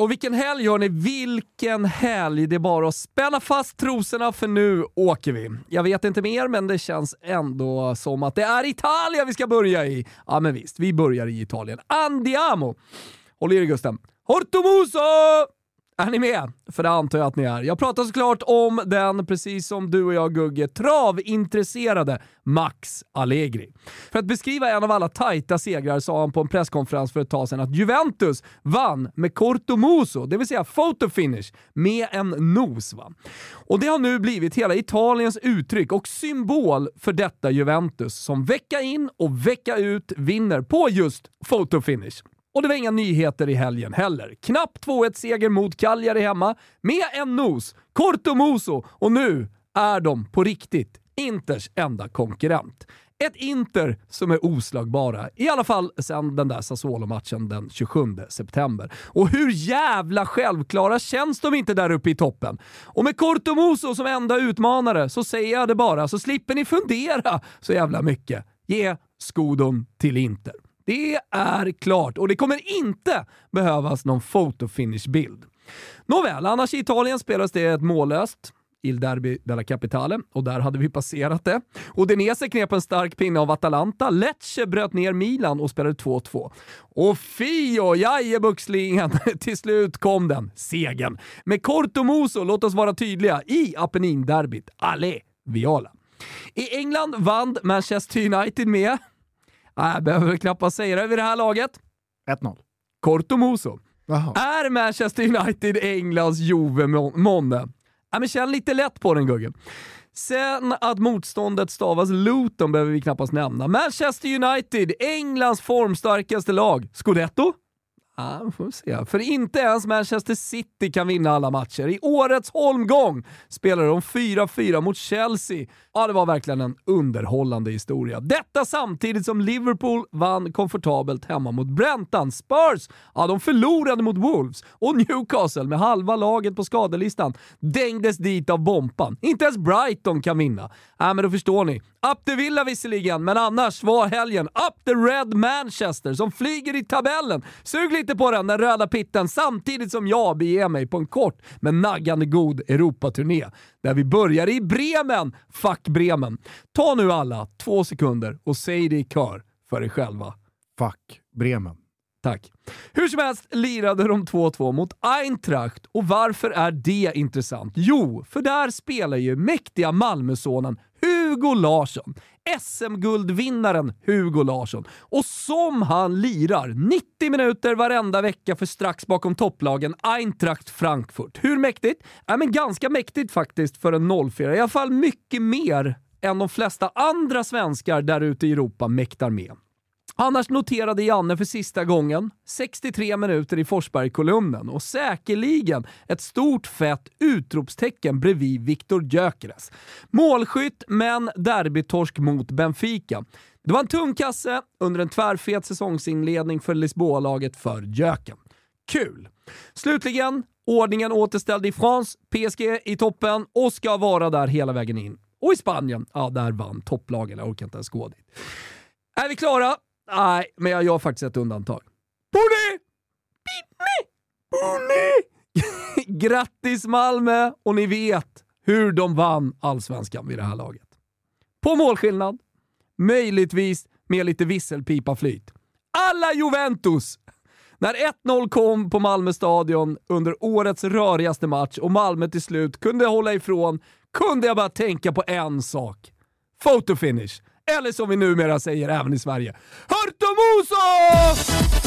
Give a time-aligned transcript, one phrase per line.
[0.00, 2.46] Och vilken helg hörni, vilken helg!
[2.46, 5.50] Det är bara att spänna fast trosorna för nu åker vi.
[5.68, 9.46] Jag vet inte mer, men det känns ändå som att det är Italien vi ska
[9.46, 10.06] börja i.
[10.26, 11.78] Ja men visst, vi börjar i Italien.
[11.86, 12.74] Andiamo!
[13.40, 13.98] Håll i dig Gusten.
[14.26, 14.98] Hortomuso!
[16.00, 16.52] Är ni med?
[16.72, 17.62] För det antar jag att ni är.
[17.62, 23.72] Jag pratar såklart om den, precis som du och jag Gugge, travintresserade Max Allegri.
[24.12, 27.30] För att beskriva en av alla tajta segrar sa han på en presskonferens för ett
[27.30, 32.54] tag sedan att Juventus vann med corto muso, det vill säga photo finish, med en
[32.54, 32.94] nos.
[32.94, 33.12] Va?
[33.52, 38.80] Och det har nu blivit hela Italiens uttryck och symbol för detta Juventus som vecka
[38.80, 42.22] in och vecka ut vinner på just photo finish.
[42.54, 44.34] Och det var inga nyheter i helgen heller.
[44.42, 51.00] Knapp 2-1-seger mot Cagliari hemma med en nos, Cortomuso, och nu är de på riktigt
[51.16, 52.86] Inters enda konkurrent.
[53.24, 58.92] Ett Inter som är oslagbara, i alla fall sedan den där Sassuolo-matchen den 27 september.
[59.06, 62.58] Och hur jävla självklara känns de inte där uppe i toppen?
[62.84, 67.40] Och med Cortomuso som enda utmanare så säger jag det bara, så slipper ni fundera
[67.60, 68.44] så jävla mycket.
[68.66, 70.54] Ge skodon till Inter.
[70.84, 75.44] Det är klart och det kommer inte behövas någon fotofinish-bild.
[76.06, 78.52] Nåväl, annars i Italien spelas det ett mållöst
[78.82, 81.60] Il Derby della Capitale och där hade vi passerat det.
[81.96, 86.52] Udinese knep en stark pinne av Atalanta, Lecce bröt ner Milan och spelade 2-2.
[86.78, 91.18] Och Fio, jajebuxlingen, till slut kom den, segern.
[91.44, 94.70] Med Cortomuso, låt oss vara tydliga, i Apennin-derbyt.
[94.76, 95.92] Allé, Viola.
[96.54, 98.98] I England vann Manchester United med
[99.74, 101.70] jag behöver knappast säga det vid det här laget.
[102.30, 102.56] 1-0.
[103.00, 103.78] Cortomuso.
[104.06, 104.32] Jaha.
[104.34, 106.86] Är Manchester United Englands Juve
[107.16, 107.68] månne?
[108.12, 109.54] Ja, men känn lite lätt på den Guggen.
[110.14, 113.68] Sen att motståndet stavas Luton behöver vi knappast nämna.
[113.68, 116.88] Manchester United, Englands formstarkaste lag.
[116.92, 117.52] Scudetto?
[118.16, 119.06] Ja, får vi se.
[119.06, 121.88] För inte ens Manchester City kan vinna alla matcher.
[121.88, 125.66] I årets holmgång spelade de 4-4 mot Chelsea.
[125.94, 128.20] Ja, det var verkligen en underhållande historia.
[128.20, 132.32] Detta samtidigt som Liverpool vann komfortabelt hemma mot Brentan.
[132.32, 134.64] Spurs, ja de förlorade mot Wolves.
[134.68, 139.16] Och Newcastle, med halva laget på skadelistan, dängdes dit av bompan.
[139.20, 140.70] Inte ens Brighton kan vinna.
[140.98, 141.80] Ja, men då förstår ni.
[142.12, 146.84] Up the Villa visserligen, men annars var helgen Up the Red Manchester som flyger i
[146.84, 147.42] tabellen.
[147.62, 151.42] Sug lite på den, den röda pitten, samtidigt som jag beger mig på en kort
[151.60, 153.44] men naggande god Europaturné.
[153.82, 155.36] Där vi börjar i Bremen.
[155.52, 156.38] Fuck Bremen.
[156.72, 160.34] Ta nu alla två sekunder och säg det i kör för er själva.
[160.78, 161.76] Fuck Bremen.
[162.22, 162.52] Tack.
[162.92, 167.72] Hur som helst lirade de 2-2 mot Eintracht och varför är det intressant?
[167.76, 172.14] Jo, för där spelar ju mäktiga Malmösonen Hugo Larsson.
[172.60, 174.84] SM-guldvinnaren Hugo Larsson.
[175.00, 181.38] Och som han lirar 90 minuter varenda vecka för strax bakom topplagen Eintracht Frankfurt.
[181.44, 182.02] Hur mäktigt?
[182.26, 184.56] Ja, men ganska mäktigt faktiskt för en 04.
[184.56, 189.30] I alla fall mycket mer än de flesta andra svenskar där ute i Europa mäktar
[189.30, 189.52] med.
[190.22, 197.08] Annars noterade Janne för sista gången 63 minuter i Forsberg-kolumnen och säkerligen ett stort fett
[197.20, 199.72] utropstecken bredvid Viktor Gyökeres.
[200.10, 203.24] Målskytt, men derbytorsk mot Benfica.
[203.64, 208.36] Det var en tung kasse under en tvärfet säsongsinledning för Lisboa-laget för Gyöken.
[208.92, 209.28] Kul!
[209.74, 215.18] Slutligen, Ordningen återställd i France, PSG i toppen och ska vara där hela vägen in.
[215.40, 217.38] Och i Spanien, ja där vann topplagen.
[217.38, 218.24] Jag orkar inte ens gå dit.
[219.16, 219.76] Är vi klara?
[220.16, 221.80] Nej, men jag gör faktiskt ett undantag.
[222.32, 222.78] Boni!
[224.50, 225.12] Boni!
[226.18, 227.52] Grattis Malmö!
[227.62, 230.88] Och ni vet hur de vann allsvenskan vid det här laget.
[231.62, 232.38] På målskillnad,
[232.98, 235.52] möjligtvis med lite visselpipa-flyt.
[235.90, 237.18] Alla Juventus!
[237.78, 243.06] När 1-0 kom på Malmö stadion under årets rörigaste match och Malmö till slut kunde
[243.06, 243.80] hålla ifrån
[244.12, 246.12] kunde jag bara tänka på en sak.
[246.62, 247.42] Photo finish.
[247.78, 249.54] Eller som vi numera säger även i Sverige,
[249.88, 251.79] Hörtomoso!